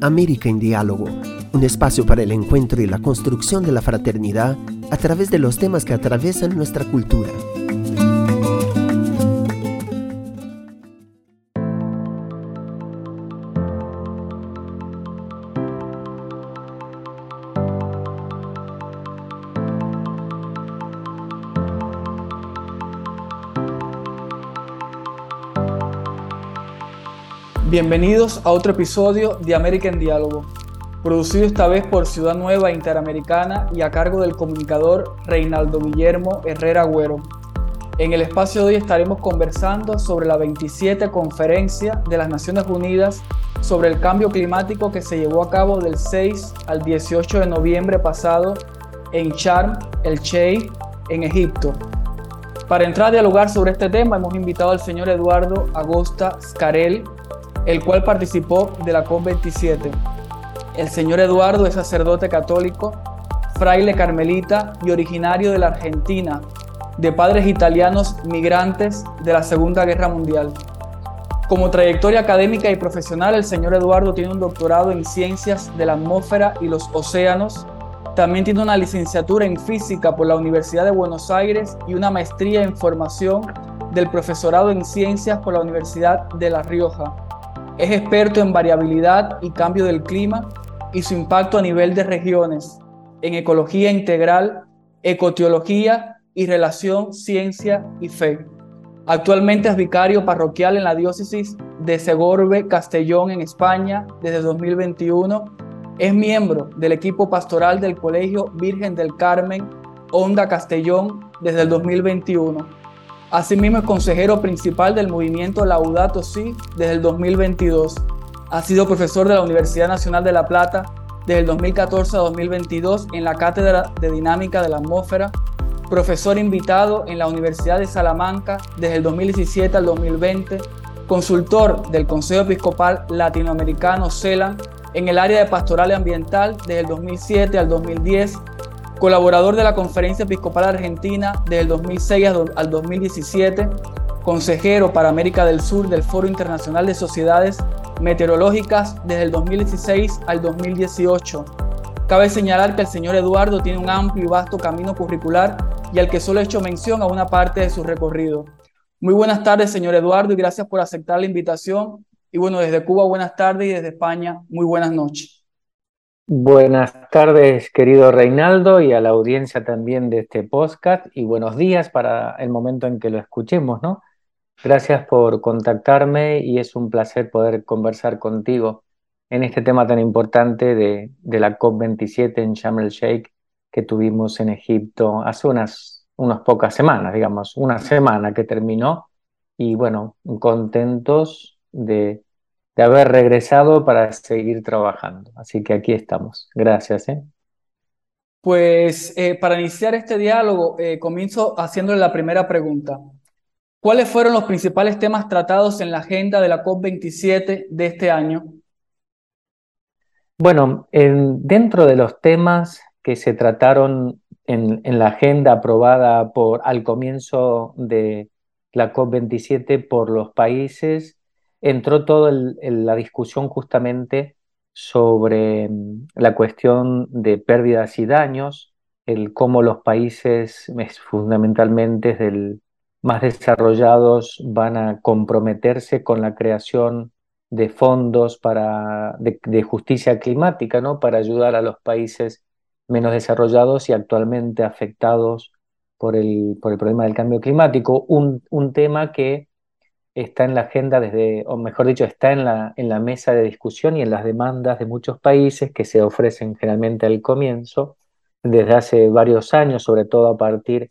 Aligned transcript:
América 0.00 0.48
en 0.48 0.58
Diálogo, 0.58 1.06
un 1.52 1.64
espacio 1.64 2.06
para 2.06 2.22
el 2.22 2.32
encuentro 2.32 2.80
y 2.80 2.86
la 2.86 2.98
construcción 2.98 3.64
de 3.64 3.72
la 3.72 3.82
fraternidad 3.82 4.56
a 4.90 4.96
través 4.96 5.30
de 5.30 5.38
los 5.38 5.58
temas 5.58 5.84
que 5.84 5.94
atraviesan 5.94 6.56
nuestra 6.56 6.84
cultura. 6.84 7.28
Bienvenidos 27.70 28.40
a 28.42 28.50
otro 28.50 28.72
episodio 28.72 29.36
de 29.36 29.54
América 29.54 29.88
en 29.88 30.00
Diálogo, 30.00 30.44
producido 31.04 31.44
esta 31.44 31.68
vez 31.68 31.86
por 31.86 32.04
Ciudad 32.04 32.34
Nueva 32.34 32.72
Interamericana 32.72 33.68
y 33.72 33.82
a 33.82 33.92
cargo 33.92 34.20
del 34.20 34.34
comunicador 34.34 35.14
Reinaldo 35.24 35.78
Guillermo 35.78 36.40
Herrera 36.44 36.80
Agüero. 36.80 37.18
En 37.98 38.12
el 38.12 38.22
espacio 38.22 38.62
de 38.62 38.70
hoy 38.70 38.74
estaremos 38.74 39.20
conversando 39.20 40.00
sobre 40.00 40.26
la 40.26 40.36
27 40.36 41.12
Conferencia 41.12 42.02
de 42.08 42.18
las 42.18 42.28
Naciones 42.28 42.64
Unidas 42.66 43.22
sobre 43.60 43.88
el 43.88 44.00
Cambio 44.00 44.30
Climático 44.30 44.90
que 44.90 45.00
se 45.00 45.20
llevó 45.20 45.40
a 45.40 45.50
cabo 45.50 45.78
del 45.78 45.96
6 45.96 46.54
al 46.66 46.82
18 46.82 47.38
de 47.38 47.46
noviembre 47.46 48.00
pasado 48.00 48.54
en 49.12 49.30
Sharm 49.30 49.78
el 50.02 50.18
Sheikh, 50.18 50.72
en 51.08 51.22
Egipto. 51.22 51.72
Para 52.66 52.82
entrar 52.82 53.08
a 53.08 53.12
dialogar 53.12 53.48
sobre 53.48 53.70
este 53.70 53.88
tema 53.88 54.16
hemos 54.16 54.34
invitado 54.34 54.72
al 54.72 54.80
señor 54.80 55.08
Eduardo 55.08 55.66
Agosta 55.72 56.36
Scarel, 56.40 57.04
el 57.66 57.84
cual 57.84 58.04
participó 58.04 58.72
de 58.84 58.92
la 58.92 59.04
COP27. 59.04 59.90
El 60.76 60.88
señor 60.88 61.20
Eduardo 61.20 61.66
es 61.66 61.74
sacerdote 61.74 62.28
católico, 62.28 62.92
fraile 63.58 63.94
carmelita 63.94 64.72
y 64.84 64.90
originario 64.90 65.52
de 65.52 65.58
la 65.58 65.68
Argentina, 65.68 66.40
de 66.96 67.12
padres 67.12 67.46
italianos 67.46 68.16
migrantes 68.24 69.04
de 69.22 69.32
la 69.32 69.42
Segunda 69.42 69.84
Guerra 69.84 70.08
Mundial. 70.08 70.52
Como 71.48 71.70
trayectoria 71.70 72.20
académica 72.20 72.70
y 72.70 72.76
profesional, 72.76 73.34
el 73.34 73.42
señor 73.42 73.74
Eduardo 73.74 74.14
tiene 74.14 74.32
un 74.32 74.38
doctorado 74.38 74.92
en 74.92 75.04
ciencias 75.04 75.76
de 75.76 75.84
la 75.84 75.94
atmósfera 75.94 76.54
y 76.60 76.68
los 76.68 76.88
océanos. 76.92 77.66
También 78.14 78.44
tiene 78.44 78.62
una 78.62 78.76
licenciatura 78.76 79.46
en 79.46 79.56
física 79.56 80.14
por 80.14 80.28
la 80.28 80.36
Universidad 80.36 80.84
de 80.84 80.92
Buenos 80.92 81.30
Aires 81.30 81.76
y 81.88 81.94
una 81.94 82.10
maestría 82.10 82.62
en 82.62 82.76
formación 82.76 83.42
del 83.92 84.08
profesorado 84.08 84.70
en 84.70 84.84
ciencias 84.84 85.38
por 85.38 85.54
la 85.54 85.60
Universidad 85.60 86.28
de 86.34 86.50
La 86.50 86.62
Rioja. 86.62 87.16
Es 87.80 87.90
experto 87.92 88.42
en 88.42 88.52
variabilidad 88.52 89.38
y 89.40 89.52
cambio 89.52 89.86
del 89.86 90.02
clima 90.02 90.46
y 90.92 91.00
su 91.00 91.14
impacto 91.14 91.56
a 91.56 91.62
nivel 91.62 91.94
de 91.94 92.04
regiones, 92.04 92.78
en 93.22 93.32
ecología 93.32 93.90
integral, 93.90 94.64
ecoteología 95.02 96.18
y 96.34 96.44
relación 96.44 97.14
ciencia 97.14 97.86
y 97.98 98.10
fe. 98.10 98.44
Actualmente 99.06 99.70
es 99.70 99.76
vicario 99.76 100.26
parroquial 100.26 100.76
en 100.76 100.84
la 100.84 100.94
diócesis 100.94 101.56
de 101.78 101.98
Segorbe, 101.98 102.68
Castellón, 102.68 103.30
en 103.30 103.40
España, 103.40 104.06
desde 104.20 104.42
2021. 104.42 105.42
Es 105.98 106.12
miembro 106.12 106.68
del 106.76 106.92
equipo 106.92 107.30
pastoral 107.30 107.80
del 107.80 107.96
Colegio 107.96 108.52
Virgen 108.60 108.94
del 108.94 109.16
Carmen, 109.16 109.70
Onda 110.12 110.46
Castellón, 110.46 111.30
desde 111.40 111.62
el 111.62 111.70
2021 111.70 112.79
Asimismo 113.30 113.78
es 113.78 113.84
consejero 113.84 114.40
principal 114.40 114.96
del 114.96 115.06
movimiento 115.06 115.64
Laudato 115.64 116.20
Si 116.20 116.56
desde 116.76 116.94
el 116.94 117.02
2022. 117.02 117.94
Ha 118.50 118.60
sido 118.62 118.88
profesor 118.88 119.28
de 119.28 119.34
la 119.34 119.42
Universidad 119.42 119.86
Nacional 119.86 120.24
de 120.24 120.32
La 120.32 120.46
Plata 120.46 120.82
desde 121.26 121.40
el 121.40 121.46
2014 121.46 122.16
a 122.16 122.20
2022 122.20 123.06
en 123.12 123.22
la 123.22 123.36
Cátedra 123.36 123.92
de 124.00 124.10
Dinámica 124.10 124.62
de 124.62 124.68
la 124.68 124.78
Atmósfera, 124.78 125.30
profesor 125.88 126.38
invitado 126.38 127.04
en 127.06 127.18
la 127.18 127.28
Universidad 127.28 127.78
de 127.78 127.86
Salamanca 127.86 128.58
desde 128.78 128.96
el 128.96 129.04
2017 129.04 129.76
al 129.76 129.84
2020, 129.84 130.58
consultor 131.06 131.88
del 131.92 132.08
Consejo 132.08 132.42
Episcopal 132.42 133.04
Latinoamericano 133.10 134.10
CELAN 134.10 134.56
en 134.94 135.06
el 135.06 135.20
área 135.20 135.38
de 135.38 135.46
pastoral 135.48 135.92
ambiental 135.92 136.56
desde 136.66 136.80
el 136.80 136.86
2007 136.86 137.56
al 137.58 137.68
2010 137.68 138.34
colaborador 139.00 139.56
de 139.56 139.64
la 139.64 139.74
Conferencia 139.74 140.24
Episcopal 140.24 140.64
Argentina 140.64 141.32
desde 141.46 141.62
el 141.62 141.68
2006 141.68 142.28
al 142.54 142.70
2017, 142.70 143.68
consejero 144.22 144.92
para 144.92 145.08
América 145.08 145.46
del 145.46 145.62
Sur 145.62 145.88
del 145.88 146.02
Foro 146.02 146.28
Internacional 146.28 146.84
de 146.84 146.94
Sociedades 146.94 147.56
Meteorológicas 148.02 148.96
desde 149.06 149.22
el 149.22 149.30
2016 149.30 150.20
al 150.26 150.42
2018. 150.42 151.44
Cabe 152.08 152.28
señalar 152.28 152.76
que 152.76 152.82
el 152.82 152.88
señor 152.88 153.16
Eduardo 153.16 153.60
tiene 153.60 153.78
un 153.78 153.88
amplio 153.88 154.24
y 154.24 154.28
vasto 154.28 154.58
camino 154.58 154.94
curricular 154.94 155.56
y 155.94 155.98
al 155.98 156.10
que 156.10 156.20
solo 156.20 156.40
he 156.40 156.44
hecho 156.44 156.60
mención 156.60 157.00
a 157.00 157.06
una 157.06 157.26
parte 157.26 157.60
de 157.60 157.70
su 157.70 157.82
recorrido. 157.82 158.44
Muy 159.00 159.14
buenas 159.14 159.42
tardes, 159.42 159.70
señor 159.70 159.94
Eduardo, 159.94 160.34
y 160.34 160.36
gracias 160.36 160.66
por 160.66 160.78
aceptar 160.78 161.18
la 161.18 161.26
invitación. 161.26 162.04
Y 162.30 162.36
bueno, 162.36 162.58
desde 162.58 162.84
Cuba, 162.84 163.04
buenas 163.06 163.34
tardes 163.34 163.68
y 163.68 163.72
desde 163.72 163.88
España, 163.88 164.42
muy 164.50 164.66
buenas 164.66 164.92
noches. 164.92 165.39
Buenas 166.32 167.10
tardes, 167.10 167.72
querido 167.72 168.12
Reinaldo, 168.12 168.80
y 168.80 168.92
a 168.92 169.00
la 169.00 169.08
audiencia 169.08 169.64
también 169.64 170.10
de 170.10 170.20
este 170.20 170.44
podcast, 170.44 171.06
y 171.12 171.24
buenos 171.24 171.56
días 171.56 171.90
para 171.90 172.36
el 172.36 172.50
momento 172.50 172.86
en 172.86 173.00
que 173.00 173.10
lo 173.10 173.18
escuchemos, 173.18 173.82
¿no? 173.82 174.00
Gracias 174.62 175.08
por 175.08 175.40
contactarme 175.40 176.38
y 176.38 176.60
es 176.60 176.76
un 176.76 176.88
placer 176.88 177.32
poder 177.32 177.64
conversar 177.64 178.20
contigo 178.20 178.84
en 179.28 179.42
este 179.42 179.60
tema 179.60 179.88
tan 179.88 179.98
importante 179.98 180.76
de, 180.76 181.10
la 181.24 181.58
COP27 181.58 182.38
en 182.38 182.52
Sharm 182.52 182.78
el 182.78 182.90
Sheikh 182.90 183.32
que 183.72 183.82
tuvimos 183.82 184.38
en 184.38 184.50
Egipto 184.50 185.22
hace 185.22 185.48
unas, 185.48 186.06
unas 186.14 186.42
pocas 186.42 186.72
semanas, 186.72 187.12
digamos, 187.12 187.56
una 187.56 187.80
semana 187.80 188.32
que 188.32 188.44
terminó, 188.44 189.08
y 189.56 189.74
bueno, 189.74 190.16
contentos 190.38 191.58
de 191.72 192.22
de 192.76 192.82
haber 192.82 193.08
regresado 193.08 193.84
para 193.84 194.12
seguir 194.12 194.62
trabajando. 194.62 195.32
Así 195.36 195.62
que 195.62 195.74
aquí 195.74 195.92
estamos. 195.92 196.48
Gracias. 196.54 197.08
¿eh? 197.08 197.22
Pues 198.40 199.12
eh, 199.16 199.34
para 199.34 199.60
iniciar 199.60 199.94
este 199.94 200.18
diálogo, 200.18 200.76
eh, 200.78 200.98
comienzo 200.98 201.58
haciéndole 201.58 201.98
la 201.98 202.12
primera 202.12 202.46
pregunta. 202.46 202.98
¿Cuáles 203.80 204.08
fueron 204.08 204.34
los 204.34 204.44
principales 204.44 204.98
temas 204.98 205.28
tratados 205.28 205.80
en 205.80 205.90
la 205.90 205.98
agenda 205.98 206.40
de 206.40 206.48
la 206.48 206.62
COP27 206.62 207.66
de 207.70 207.86
este 207.86 208.10
año? 208.10 208.44
Bueno, 210.38 210.88
dentro 210.90 211.86
de 211.86 211.96
los 211.96 212.20
temas 212.20 212.80
que 213.02 213.16
se 213.16 213.34
trataron 213.34 214.22
en, 214.46 214.80
en, 214.84 214.98
la 214.98 215.08
agenda 215.08 215.52
aprobada 215.52 216.32
por, 216.32 216.62
al 216.64 216.82
comienzo 216.82 217.74
de 217.76 218.30
la 218.72 218.92
COP27 218.92 219.86
por 219.86 220.10
los 220.10 220.32
países, 220.32 221.19
entró 221.60 222.04
toda 222.04 222.32
la 222.32 222.96
discusión 222.96 223.48
justamente 223.48 224.36
sobre 224.72 225.68
mm, 225.68 226.08
la 226.14 226.34
cuestión 226.34 227.06
de 227.10 227.38
pérdidas 227.38 227.98
y 227.98 228.06
daños, 228.06 228.74
el 229.06 229.32
cómo 229.32 229.62
los 229.62 229.78
países, 229.82 230.72
fundamentalmente 231.08 232.16
más 233.02 233.22
desarrollados, 233.22 234.40
van 234.44 234.76
a 234.76 235.00
comprometerse 235.00 236.02
con 236.04 236.20
la 236.20 236.34
creación 236.34 237.12
de 237.50 237.68
fondos 237.68 238.38
para, 238.38 239.16
de, 239.18 239.62
justicia 239.62 240.20
climática, 240.20 240.80
¿no? 240.80 241.00
para 241.00 241.18
ayudar 241.18 241.56
a 241.56 241.62
los 241.62 241.76
países 241.82 242.44
menos 242.88 243.12
desarrollados 243.12 243.88
y 243.88 243.92
actualmente 243.92 244.62
afectados 244.64 245.52
por 245.98 246.16
el, 246.16 246.58
por 246.60 246.72
el 246.72 246.78
problema 246.78 247.04
del 247.04 247.14
cambio 247.14 247.40
climático. 247.40 248.04
Un, 248.08 248.42
un 248.50 248.72
tema 248.72 249.12
que 249.12 249.48
está 250.22 250.44
en 250.44 250.54
la 250.54 250.62
agenda 250.62 251.00
desde, 251.00 251.44
o 251.46 251.56
mejor 251.56 251.86
dicho, 251.86 252.04
está 252.04 252.32
en 252.32 252.44
la, 252.44 252.72
en 252.76 252.88
la 252.88 253.00
mesa 253.00 253.32
de 253.32 253.42
discusión 253.42 253.96
y 253.96 254.02
en 254.02 254.10
las 254.10 254.24
demandas 254.24 254.78
de 254.78 254.86
muchos 254.86 255.20
países 255.20 255.72
que 255.72 255.84
se 255.84 256.02
ofrecen 256.02 256.56
generalmente 256.56 257.06
al 257.06 257.20
comienzo, 257.22 257.96
desde 258.42 258.74
hace 258.74 259.08
varios 259.08 259.54
años, 259.54 259.82
sobre 259.82 260.04
todo 260.04 260.28
a 260.28 260.36
partir 260.36 260.90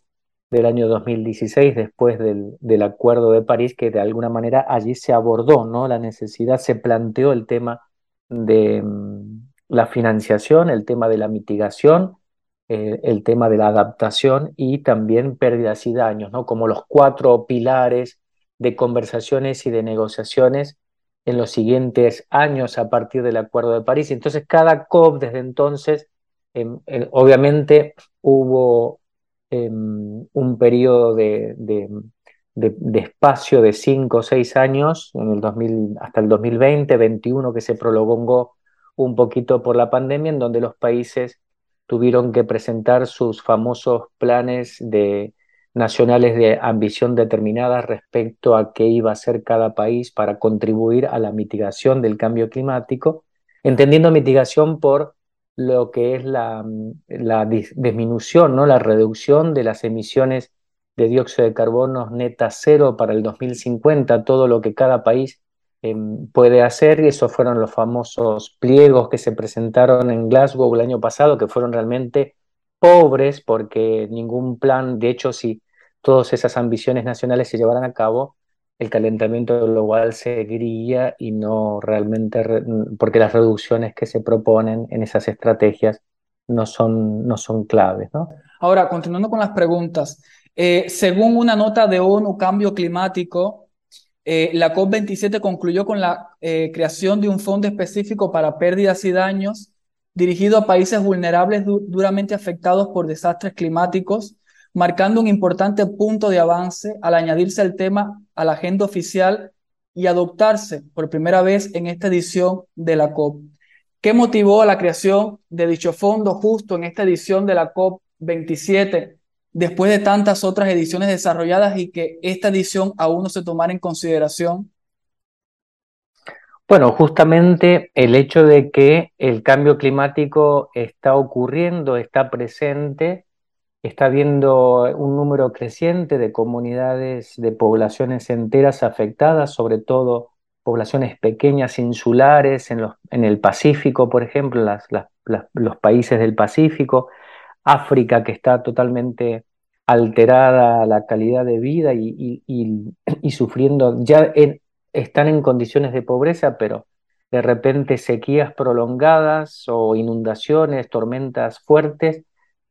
del 0.50 0.66
año 0.66 0.88
2016, 0.88 1.74
después 1.76 2.18
del, 2.18 2.56
del 2.60 2.82
Acuerdo 2.82 3.32
de 3.32 3.42
París, 3.42 3.74
que 3.76 3.90
de 3.90 4.00
alguna 4.00 4.28
manera 4.28 4.64
allí 4.68 4.94
se 4.94 5.12
abordó 5.12 5.64
¿no? 5.64 5.88
la 5.88 5.98
necesidad, 5.98 6.58
se 6.58 6.74
planteó 6.76 7.32
el 7.32 7.46
tema 7.46 7.80
de 8.28 8.82
mm, 8.82 9.48
la 9.68 9.86
financiación, 9.86 10.70
el 10.70 10.84
tema 10.84 11.08
de 11.08 11.18
la 11.18 11.28
mitigación, 11.28 12.16
eh, 12.68 13.00
el 13.02 13.24
tema 13.24 13.48
de 13.48 13.56
la 13.56 13.68
adaptación 13.68 14.52
y 14.56 14.78
también 14.78 15.36
pérdidas 15.36 15.86
y 15.86 15.92
daños, 15.92 16.30
¿no? 16.32 16.46
como 16.46 16.68
los 16.68 16.84
cuatro 16.86 17.46
pilares 17.46 18.19
de 18.60 18.76
conversaciones 18.76 19.66
y 19.66 19.70
de 19.70 19.82
negociaciones 19.82 20.78
en 21.24 21.38
los 21.38 21.50
siguientes 21.50 22.26
años 22.30 22.78
a 22.78 22.90
partir 22.90 23.22
del 23.22 23.38
Acuerdo 23.38 23.72
de 23.72 23.82
París. 23.82 24.10
Entonces, 24.10 24.44
cada 24.46 24.84
COP 24.86 25.20
desde 25.20 25.38
entonces, 25.38 26.08
em, 26.54 26.78
obviamente 27.10 27.94
hubo 28.22 29.00
em, 29.50 30.26
un 30.32 30.58
periodo 30.58 31.14
de, 31.14 31.54
de, 31.56 33.00
espacio 33.00 33.62
de 33.62 33.72
cinco 33.72 34.18
o 34.18 34.22
seis 34.22 34.56
años, 34.56 35.10
en 35.14 35.32
el 35.32 35.40
2000, 35.40 35.96
hasta 36.00 36.20
el 36.20 36.28
2020, 36.28 36.96
21 36.96 37.52
que 37.54 37.60
se 37.60 37.74
prolongó 37.74 38.56
un 38.96 39.14
poquito 39.16 39.62
por 39.62 39.76
la 39.76 39.90
pandemia, 39.90 40.30
en 40.30 40.38
donde 40.38 40.60
los 40.60 40.76
países 40.76 41.40
tuvieron 41.86 42.32
que 42.32 42.44
presentar 42.44 43.06
sus 43.06 43.42
famosos 43.42 44.08
planes 44.18 44.76
de, 44.80 45.34
nacionales 45.74 46.36
de 46.36 46.58
ambición 46.60 47.14
determinada 47.14 47.80
respecto 47.82 48.56
a 48.56 48.72
qué 48.72 48.86
iba 48.86 49.10
a 49.10 49.12
hacer 49.12 49.42
cada 49.44 49.74
país 49.74 50.10
para 50.10 50.38
contribuir 50.38 51.06
a 51.06 51.18
la 51.18 51.32
mitigación 51.32 52.02
del 52.02 52.16
cambio 52.16 52.50
climático, 52.50 53.24
entendiendo 53.62 54.10
mitigación 54.10 54.80
por 54.80 55.14
lo 55.56 55.90
que 55.90 56.16
es 56.16 56.24
la, 56.24 56.64
la 57.08 57.44
disminución, 57.46 58.56
¿no? 58.56 58.66
la 58.66 58.78
reducción 58.78 59.54
de 59.54 59.64
las 59.64 59.84
emisiones 59.84 60.52
de 60.96 61.08
dióxido 61.08 61.46
de 61.46 61.54
carbono 61.54 62.10
neta 62.10 62.50
cero 62.50 62.96
para 62.96 63.12
el 63.12 63.22
2050, 63.22 64.24
todo 64.24 64.48
lo 64.48 64.60
que 64.60 64.74
cada 64.74 65.02
país 65.02 65.42
em, 65.82 66.26
puede 66.28 66.62
hacer, 66.62 67.00
y 67.00 67.08
esos 67.08 67.32
fueron 67.32 67.60
los 67.60 67.72
famosos 67.72 68.56
pliegos 68.60 69.08
que 69.08 69.18
se 69.18 69.32
presentaron 69.32 70.10
en 70.10 70.28
Glasgow 70.28 70.74
el 70.74 70.80
año 70.80 71.00
pasado, 71.00 71.38
que 71.38 71.48
fueron 71.48 71.72
realmente 71.72 72.36
pobres 72.80 73.40
porque 73.40 74.08
ningún 74.10 74.58
plan, 74.58 74.98
de 74.98 75.10
hecho, 75.10 75.32
si 75.32 75.62
todas 76.02 76.32
esas 76.32 76.56
ambiciones 76.56 77.04
nacionales 77.04 77.48
se 77.48 77.58
llevaran 77.58 77.84
a 77.84 77.92
cabo, 77.92 78.36
el 78.80 78.88
calentamiento 78.88 79.66
global 79.66 80.14
seguiría 80.14 81.14
y 81.18 81.32
no 81.32 81.80
realmente, 81.80 82.42
porque 82.98 83.18
las 83.18 83.34
reducciones 83.34 83.94
que 83.94 84.06
se 84.06 84.20
proponen 84.20 84.86
en 84.90 85.02
esas 85.02 85.28
estrategias 85.28 86.00
no 86.48 86.64
son, 86.66 87.26
no 87.28 87.36
son 87.36 87.64
claves. 87.64 88.08
¿no? 88.14 88.30
Ahora, 88.58 88.88
continuando 88.88 89.28
con 89.28 89.38
las 89.38 89.50
preguntas, 89.50 90.22
eh, 90.56 90.86
según 90.88 91.36
una 91.36 91.54
nota 91.54 91.86
de 91.86 92.00
ONU 92.00 92.38
Cambio 92.38 92.74
Climático, 92.74 93.68
eh, 94.24 94.50
la 94.54 94.74
COP27 94.74 95.40
concluyó 95.40 95.84
con 95.84 96.00
la 96.00 96.30
eh, 96.40 96.70
creación 96.72 97.20
de 97.20 97.28
un 97.28 97.38
fondo 97.38 97.68
específico 97.68 98.30
para 98.32 98.58
pérdidas 98.58 99.04
y 99.04 99.12
daños 99.12 99.69
dirigido 100.14 100.58
a 100.58 100.66
países 100.66 101.02
vulnerables 101.02 101.64
duramente 101.64 102.34
afectados 102.34 102.88
por 102.88 103.06
desastres 103.06 103.54
climáticos, 103.54 104.36
marcando 104.72 105.20
un 105.20 105.26
importante 105.26 105.86
punto 105.86 106.28
de 106.28 106.38
avance 106.38 106.94
al 107.02 107.14
añadirse 107.14 107.62
el 107.62 107.76
tema 107.76 108.20
a 108.34 108.44
la 108.44 108.52
agenda 108.52 108.84
oficial 108.84 109.52
y 109.94 110.06
adoptarse 110.06 110.82
por 110.94 111.10
primera 111.10 111.42
vez 111.42 111.74
en 111.74 111.86
esta 111.86 112.08
edición 112.08 112.62
de 112.74 112.96
la 112.96 113.12
COP. 113.12 113.42
¿Qué 114.00 114.12
motivó 114.12 114.64
la 114.64 114.78
creación 114.78 115.40
de 115.48 115.66
dicho 115.66 115.92
fondo 115.92 116.34
justo 116.34 116.76
en 116.76 116.84
esta 116.84 117.02
edición 117.02 117.44
de 117.46 117.54
la 117.54 117.72
COP 117.72 118.00
27 118.18 119.18
después 119.52 119.90
de 119.90 119.98
tantas 119.98 120.44
otras 120.44 120.68
ediciones 120.68 121.08
desarrolladas 121.08 121.76
y 121.78 121.90
que 121.90 122.18
esta 122.22 122.48
edición 122.48 122.92
aún 122.96 123.24
no 123.24 123.28
se 123.28 123.42
tomara 123.42 123.72
en 123.72 123.78
consideración? 123.78 124.70
Bueno, 126.70 126.92
justamente 126.92 127.90
el 127.96 128.14
hecho 128.14 128.44
de 128.44 128.70
que 128.70 129.12
el 129.18 129.42
cambio 129.42 129.76
climático 129.76 130.70
está 130.72 131.16
ocurriendo, 131.16 131.96
está 131.96 132.30
presente, 132.30 133.26
está 133.82 134.04
habiendo 134.04 134.82
un 134.96 135.16
número 135.16 135.52
creciente 135.52 136.16
de 136.16 136.30
comunidades, 136.30 137.34
de 137.38 137.50
poblaciones 137.50 138.30
enteras 138.30 138.84
afectadas, 138.84 139.52
sobre 139.52 139.78
todo 139.78 140.30
poblaciones 140.62 141.18
pequeñas 141.18 141.80
insulares 141.80 142.70
en, 142.70 142.82
los, 142.82 142.94
en 143.10 143.24
el 143.24 143.40
Pacífico, 143.40 144.08
por 144.08 144.22
ejemplo, 144.22 144.64
los 145.54 145.76
países 145.78 146.20
del 146.20 146.36
Pacífico, 146.36 147.08
África 147.64 148.22
que 148.22 148.30
está 148.30 148.62
totalmente 148.62 149.44
alterada 149.86 150.86
la 150.86 151.04
calidad 151.04 151.44
de 151.44 151.58
vida 151.58 151.94
y, 151.94 152.44
y, 152.46 153.30
sufriendo, 153.32 153.96
ya 154.04 154.32
están 154.92 155.28
en 155.28 155.42
condiciones 155.42 155.92
de 155.92 156.02
pobreza, 156.02 156.56
pero 156.58 156.86
de 157.30 157.42
repente 157.42 157.98
sequías 157.98 158.54
prolongadas 158.54 159.64
o 159.68 159.94
inundaciones, 159.96 160.88
tormentas 160.90 161.60
fuertes, 161.60 162.24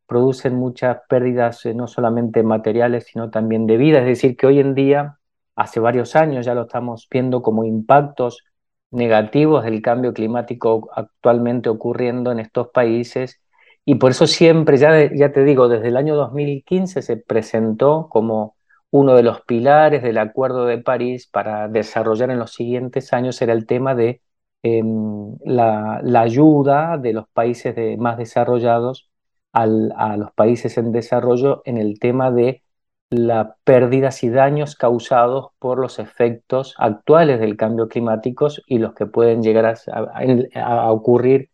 producen 0.05 0.55
muchas 0.55 0.99
pérdidas 1.07 1.65
eh, 1.65 1.73
no 1.73 1.87
solamente 1.87 2.43
materiales, 2.43 3.05
sino 3.05 3.29
también 3.29 3.67
de 3.67 3.77
vida. 3.77 3.99
Es 3.99 4.05
decir, 4.05 4.35
que 4.35 4.47
hoy 4.47 4.59
en 4.59 4.75
día, 4.75 5.19
hace 5.55 5.79
varios 5.79 6.15
años 6.15 6.45
ya 6.45 6.55
lo 6.55 6.63
estamos 6.63 7.07
viendo 7.09 7.41
como 7.41 7.63
impactos 7.63 8.43
negativos 8.91 9.63
del 9.63 9.81
cambio 9.81 10.13
climático 10.13 10.89
actualmente 10.95 11.69
ocurriendo 11.69 12.31
en 12.31 12.39
estos 12.39 12.69
países 12.69 13.39
y 13.85 13.95
por 13.95 14.11
eso 14.11 14.27
siempre, 14.27 14.77
ya, 14.77 15.11
ya 15.13 15.31
te 15.31 15.43
digo, 15.43 15.67
desde 15.67 15.87
el 15.87 15.97
año 15.97 16.15
2015 16.15 17.01
se 17.01 17.17
presentó 17.17 18.07
como 18.09 18.55
uno 18.91 19.15
de 19.15 19.23
los 19.23 19.41
pilares 19.41 20.03
del 20.03 20.17
Acuerdo 20.17 20.65
de 20.65 20.79
París 20.79 21.27
para 21.27 21.67
desarrollar 21.67 22.31
en 22.31 22.39
los 22.39 22.53
siguientes 22.53 23.13
años 23.13 23.41
era 23.41 23.53
el 23.53 23.65
tema 23.65 23.95
de 23.95 24.21
em, 24.63 25.37
la, 25.45 26.01
ayuda 26.21 26.97
de 26.97 27.13
los 27.13 27.27
países 27.29 27.75
más 27.97 28.17
desarrollados 28.17 29.09
a 29.53 29.65
los 30.17 30.31
países 30.33 30.77
en 30.77 30.91
desarrollo 30.91 31.61
en 31.65 31.77
el 31.77 31.99
tema 31.99 32.31
de 32.31 32.63
las 33.09 33.47
pérdidas 33.63 34.23
y 34.23 34.29
daños 34.29 34.75
causados 34.75 35.47
por 35.59 35.79
los 35.79 35.97
efectos 35.99 36.75
actuales 36.77 37.39
del 37.39 37.57
cambio 37.57 37.87
climático 37.87 38.47
y 38.67 38.77
los 38.77 38.93
que 38.93 39.07
pueden 39.07 39.41
llegar 39.41 39.65
a 39.65 40.91
ocurrir 40.91 41.49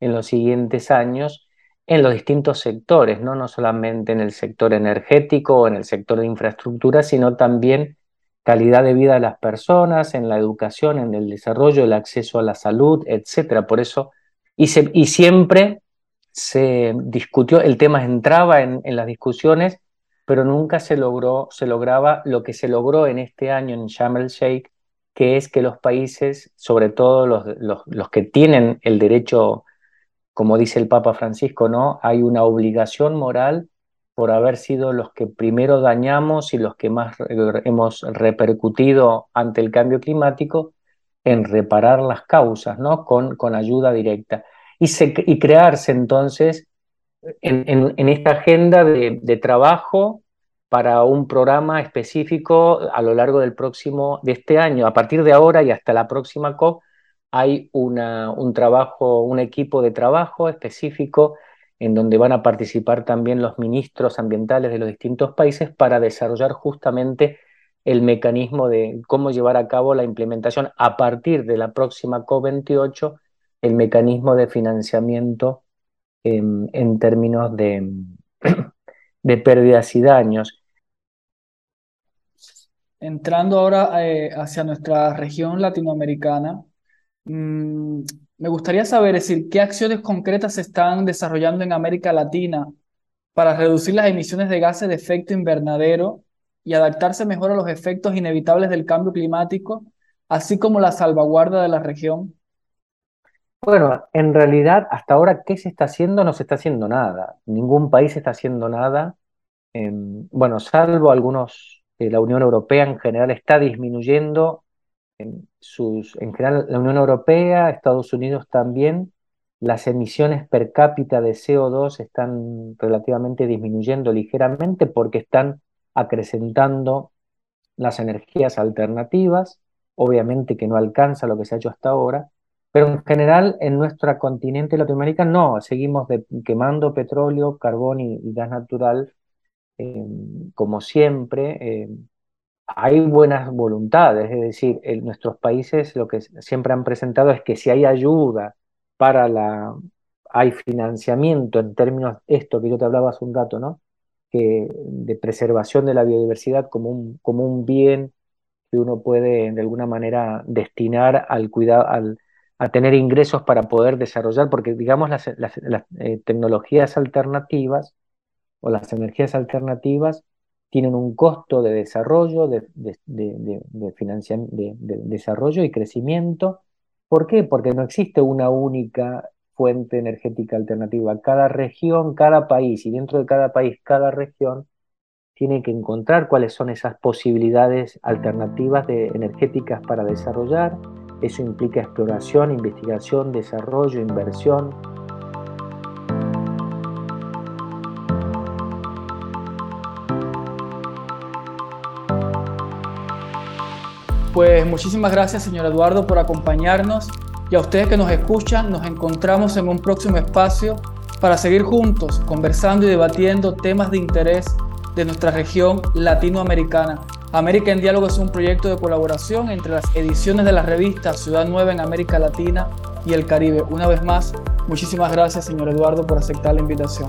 en 0.00 0.12
los 0.12 0.26
siguientes 0.26 0.90
años 0.90 1.47
en 1.88 2.02
los 2.02 2.12
distintos 2.12 2.60
sectores, 2.60 3.20
¿no? 3.20 3.34
no 3.34 3.48
solamente 3.48 4.12
en 4.12 4.20
el 4.20 4.32
sector 4.32 4.74
energético 4.74 5.62
o 5.62 5.68
en 5.68 5.76
el 5.76 5.84
sector 5.84 6.20
de 6.20 6.26
infraestructura, 6.26 7.02
sino 7.02 7.34
también 7.34 7.96
calidad 8.42 8.84
de 8.84 8.92
vida 8.92 9.14
de 9.14 9.20
las 9.20 9.38
personas, 9.38 10.14
en 10.14 10.28
la 10.28 10.36
educación, 10.36 10.98
en 10.98 11.14
el 11.14 11.30
desarrollo, 11.30 11.84
el 11.84 11.94
acceso 11.94 12.38
a 12.38 12.42
la 12.42 12.54
salud, 12.54 13.04
etc. 13.06 13.66
Por 13.66 13.80
eso, 13.80 14.10
y, 14.54 14.68
y 14.92 15.06
siempre 15.06 15.80
se 16.30 16.94
discutió, 16.94 17.60
el 17.62 17.78
tema 17.78 18.04
entraba 18.04 18.60
en, 18.60 18.82
las 18.84 19.06
discusiones, 19.06 19.80
pero 20.26 20.44
nunca 20.44 20.80
se 20.80 20.98
logró, 20.98 21.48
se 21.50 21.66
lograba 21.66 22.20
lo 22.26 22.42
que 22.42 22.52
se 22.52 22.68
logró 22.68 23.06
en 23.06 23.18
este 23.18 23.50
año 23.50 23.74
en 23.74 23.86
Sharm 23.86 24.18
el 24.18 24.28
Sheikh, 24.28 24.70
que 25.14 25.38
es 25.38 25.48
que 25.48 25.62
los 25.62 25.78
países, 25.78 26.52
sobre 26.54 26.90
todo 26.90 27.26
los, 27.26 27.46
los, 27.58 27.82
los 27.86 28.10
que 28.10 28.24
tienen 28.24 28.78
el 28.82 28.98
derecho 28.98 29.64
como 30.38 30.56
dice 30.56 30.78
el 30.78 30.86
Papa 30.86 31.14
Francisco, 31.14 31.68
¿no? 31.68 31.98
Hay 32.00 32.22
una 32.22 32.44
obligación 32.44 33.16
moral 33.16 33.68
por 34.14 34.30
haber 34.30 34.56
sido 34.56 34.92
los 34.92 35.12
que 35.12 35.26
primero 35.26 35.80
dañamos 35.80 36.54
y 36.54 36.58
los 36.58 36.76
que 36.76 36.90
más 36.90 37.16
hemos 37.64 38.02
repercutido 38.02 39.26
ante 39.34 39.60
el 39.60 39.72
cambio 39.72 39.98
climático 39.98 40.74
en 41.24 41.42
reparar 41.42 41.98
las 41.98 42.22
causas, 42.22 42.78
¿no? 42.78 43.04
Con, 43.04 43.34
con 43.34 43.56
ayuda 43.56 43.92
directa. 43.92 44.44
Y, 44.78 45.40
crearse 45.40 45.90
entonces 45.90 46.68
en, 47.40 47.94
en, 47.96 48.08
esta 48.08 48.30
agenda 48.30 48.84
de, 48.84 49.18
de, 49.20 49.36
trabajo 49.38 50.22
para 50.68 51.02
un 51.02 51.26
programa 51.26 51.80
específico 51.80 52.78
a 52.94 53.02
lo 53.02 53.12
largo 53.12 53.40
del 53.40 53.56
próximo, 53.56 54.20
de 54.22 54.32
este 54.32 54.56
año, 54.56 54.86
a 54.86 54.92
partir 54.92 55.24
de 55.24 55.32
ahora 55.32 55.64
y 55.64 55.72
hasta 55.72 55.92
la 55.92 56.06
próxima 56.06 56.56
COP, 56.56 56.80
hay 57.30 57.70
un 57.72 58.52
trabajo, 58.54 59.22
un 59.22 59.38
equipo 59.38 59.82
de 59.82 59.90
trabajo 59.90 60.48
específico 60.48 61.36
en 61.78 61.94
donde 61.94 62.18
van 62.18 62.32
a 62.32 62.42
participar 62.42 63.04
también 63.04 63.40
los 63.42 63.58
ministros 63.58 64.18
ambientales 64.18 64.70
de 64.72 64.78
los 64.78 64.88
distintos 64.88 65.34
países 65.34 65.70
para 65.74 66.00
desarrollar 66.00 66.52
justamente 66.52 67.38
el 67.84 68.02
mecanismo 68.02 68.68
de 68.68 69.00
cómo 69.06 69.30
llevar 69.30 69.56
a 69.56 69.68
cabo 69.68 69.94
la 69.94 70.04
implementación 70.04 70.70
a 70.76 70.96
partir 70.96 71.44
de 71.44 71.56
la 71.56 71.72
próxima 71.72 72.24
COP28, 72.26 73.18
el 73.62 73.74
mecanismo 73.74 74.34
de 74.34 74.48
financiamiento 74.48 75.62
en, 76.24 76.98
términos 76.98 77.56
de, 77.56 79.36
pérdidas 79.38 79.94
y 79.94 80.02
daños. 80.02 80.62
Entrando 83.00 83.60
ahora 83.60 84.06
eh, 84.06 84.30
hacia 84.34 84.64
nuestra 84.64 85.14
región 85.14 85.62
latinoamericana, 85.62 86.64
Mm, 87.28 88.04
me 88.38 88.48
gustaría 88.48 88.84
saber, 88.84 89.14
decir, 89.14 89.48
qué 89.50 89.60
acciones 89.60 90.00
concretas 90.00 90.54
se 90.54 90.62
están 90.62 91.04
desarrollando 91.04 91.62
en 91.62 91.72
América 91.72 92.12
Latina 92.12 92.66
para 93.34 93.56
reducir 93.56 93.94
las 93.94 94.06
emisiones 94.06 94.48
de 94.48 94.60
gases 94.60 94.88
de 94.88 94.94
efecto 94.94 95.34
invernadero 95.34 96.22
y 96.64 96.74
adaptarse 96.74 97.26
mejor 97.26 97.52
a 97.52 97.54
los 97.54 97.68
efectos 97.68 98.16
inevitables 98.16 98.70
del 98.70 98.86
cambio 98.86 99.12
climático, 99.12 99.84
así 100.28 100.58
como 100.58 100.80
la 100.80 100.92
salvaguarda 100.92 101.62
de 101.62 101.68
la 101.68 101.80
región. 101.80 102.34
Bueno, 103.60 104.04
en 104.12 104.32
realidad, 104.32 104.86
hasta 104.90 105.14
ahora, 105.14 105.42
¿qué 105.44 105.56
se 105.56 105.68
está 105.68 105.84
haciendo? 105.84 106.24
No 106.24 106.32
se 106.32 106.44
está 106.44 106.54
haciendo 106.54 106.88
nada. 106.88 107.36
Ningún 107.44 107.90
país 107.90 108.16
está 108.16 108.30
haciendo 108.30 108.68
nada. 108.68 109.16
bueno, 109.74 110.60
salvo 110.60 111.10
algunos, 111.10 111.84
eh, 111.98 112.10
la 112.10 112.20
Unión 112.20 112.42
Europea 112.42 112.84
en 112.84 112.98
general 112.98 113.30
está 113.30 113.58
disminuyendo 113.58 114.64
en, 114.64 114.67
sus, 115.60 116.16
en 116.20 116.32
general 116.34 116.66
la 116.68 116.78
Unión 116.78 116.96
Europea, 116.96 117.70
Estados 117.70 118.12
Unidos 118.12 118.46
también, 118.50 119.12
las 119.60 119.86
emisiones 119.86 120.48
per 120.48 120.72
cápita 120.72 121.20
de 121.20 121.32
CO2 121.32 122.00
están 122.00 122.76
relativamente 122.78 123.46
disminuyendo 123.46 124.12
ligeramente 124.12 124.86
porque 124.86 125.18
están 125.18 125.60
acrecentando 125.94 127.10
las 127.76 127.98
energías 128.00 128.58
alternativas, 128.58 129.60
obviamente 129.96 130.56
que 130.56 130.68
no 130.68 130.76
alcanza 130.76 131.26
lo 131.26 131.36
que 131.38 131.44
se 131.44 131.54
ha 131.54 131.58
hecho 131.58 131.70
hasta 131.70 131.90
ahora, 131.90 132.30
Pero 132.72 132.88
en 132.88 133.04
general, 133.04 133.56
en 133.60 133.78
nuestro 133.78 134.18
continente 134.18 134.76
latinoamericano, 134.78 135.54
no, 135.54 135.60
seguimos 135.60 136.08
quemando 136.44 136.94
petróleo, 136.94 137.58
carbón 137.58 138.00
y, 138.00 138.20
gas 138.34 138.50
natural, 138.50 139.14
eh, 139.78 140.06
como 140.54 140.80
siempre. 140.80 141.58
Eh, 141.60 141.88
hay 142.68 143.00
buenas 143.00 143.50
voluntades, 143.52 144.30
es 144.30 144.40
decir, 144.40 144.80
en 144.82 145.04
nuestros 145.04 145.38
países 145.38 145.96
lo 145.96 146.06
que 146.08 146.20
siempre 146.20 146.72
han 146.72 146.84
presentado 146.84 147.30
es 147.30 147.42
que 147.42 147.56
si 147.56 147.70
hay 147.70 147.84
ayuda 147.84 148.56
para 148.96 149.28
la, 149.28 149.74
hay 150.30 150.52
financiamiento 150.52 151.60
en 151.60 151.74
términos, 151.74 152.18
esto 152.26 152.60
que 152.60 152.70
yo 152.70 152.78
te 152.78 152.84
hablaba 152.84 153.10
hace 153.10 153.24
un 153.24 153.34
rato, 153.34 153.58
¿no? 153.58 153.80
Que 154.30 154.68
de 154.74 155.16
preservación 155.16 155.86
de 155.86 155.94
la 155.94 156.04
biodiversidad 156.04 156.68
como 156.70 156.90
un, 156.90 157.18
como 157.22 157.44
un 157.46 157.64
bien 157.64 158.12
que 158.70 158.78
uno 158.78 159.02
puede 159.02 159.52
de 159.52 159.60
alguna 159.60 159.86
manera 159.86 160.44
destinar 160.46 161.26
al 161.28 161.50
cuidado, 161.50 161.88
al, 161.88 162.18
a 162.58 162.70
tener 162.70 162.94
ingresos 162.94 163.42
para 163.44 163.62
poder 163.64 163.98
desarrollar, 163.98 164.50
porque 164.50 164.74
digamos 164.74 165.10
las, 165.10 165.28
eh, 165.28 166.20
tecnologías 166.24 166.96
alternativas 166.96 167.94
o 168.60 168.70
las 168.70 168.92
energías 168.92 169.34
alternativas 169.34 170.24
tienen 170.70 170.94
un 170.94 171.14
costo 171.14 171.62
de 171.62 171.72
desarrollo, 171.72 172.48
de, 172.48 172.68
de, 172.74 172.98
de, 173.06 173.62
de, 173.68 174.96
desarrollo 175.04 175.62
y 175.64 175.70
crecimiento. 175.70 176.60
¿Por 177.08 177.26
qué? 177.26 177.44
Porque 177.44 177.72
no 177.72 177.82
existe 177.82 178.20
una 178.20 178.50
única 178.50 179.30
fuente 179.54 179.98
energética 179.98 180.56
alternativa. 180.56 181.20
Cada 181.20 181.48
región, 181.48 182.14
cada 182.14 182.48
país, 182.48 182.84
y 182.86 182.90
dentro 182.90 183.18
de 183.18 183.26
cada 183.26 183.52
país, 183.52 183.78
cada 183.82 184.10
región, 184.10 184.66
tiene 185.34 185.62
que 185.62 185.70
encontrar 185.70 186.28
cuáles 186.28 186.52
son 186.52 186.70
esas 186.70 186.98
posibilidades 186.98 187.98
alternativas 188.02 188.88
energéticas 188.88 189.80
para 189.86 190.04
desarrollar 190.04 190.76
eso 191.20 191.42
implica 191.42 191.80
exploración, 191.80 192.52
investigación, 192.52 193.32
desarrollo, 193.32 194.00
inversión. 194.00 194.70
Pues 204.38 204.64
muchísimas 204.64 205.10
gracias, 205.10 205.42
señor 205.42 205.66
Eduardo, 205.66 206.06
por 206.06 206.16
acompañarnos 206.16 207.08
y 207.50 207.56
a 207.56 207.58
ustedes 207.58 207.88
que 207.88 207.96
nos 207.96 208.08
escuchan, 208.08 208.70
nos 208.70 208.86
encontramos 208.86 209.56
en 209.56 209.66
un 209.66 209.80
próximo 209.80 210.16
espacio 210.16 210.76
para 211.20 211.36
seguir 211.36 211.64
juntos 211.64 212.20
conversando 212.24 212.86
y 212.86 212.88
debatiendo 212.88 213.54
temas 213.54 213.90
de 213.90 213.98
interés 213.98 214.46
de 214.94 215.04
nuestra 215.04 215.32
región 215.32 215.82
latinoamericana. 215.92 217.00
América 217.32 217.72
en 217.72 217.80
Diálogo 217.80 218.06
es 218.06 218.16
un 218.18 218.28
proyecto 218.28 218.68
de 218.68 218.76
colaboración 218.76 219.50
entre 219.50 219.72
las 219.72 219.84
ediciones 219.96 220.46
de 220.46 220.52
la 220.52 220.62
revista 220.62 221.14
Ciudad 221.14 221.44
Nueva 221.44 221.72
en 221.72 221.80
América 221.80 222.20
Latina 222.20 222.68
y 223.04 223.14
el 223.14 223.26
Caribe. 223.26 223.64
Una 223.68 223.88
vez 223.88 224.04
más, 224.04 224.34
muchísimas 224.68 225.10
gracias, 225.10 225.46
señor 225.46 225.68
Eduardo, 225.68 226.06
por 226.06 226.16
aceptar 226.16 226.54
la 226.54 226.60
invitación. 226.60 227.08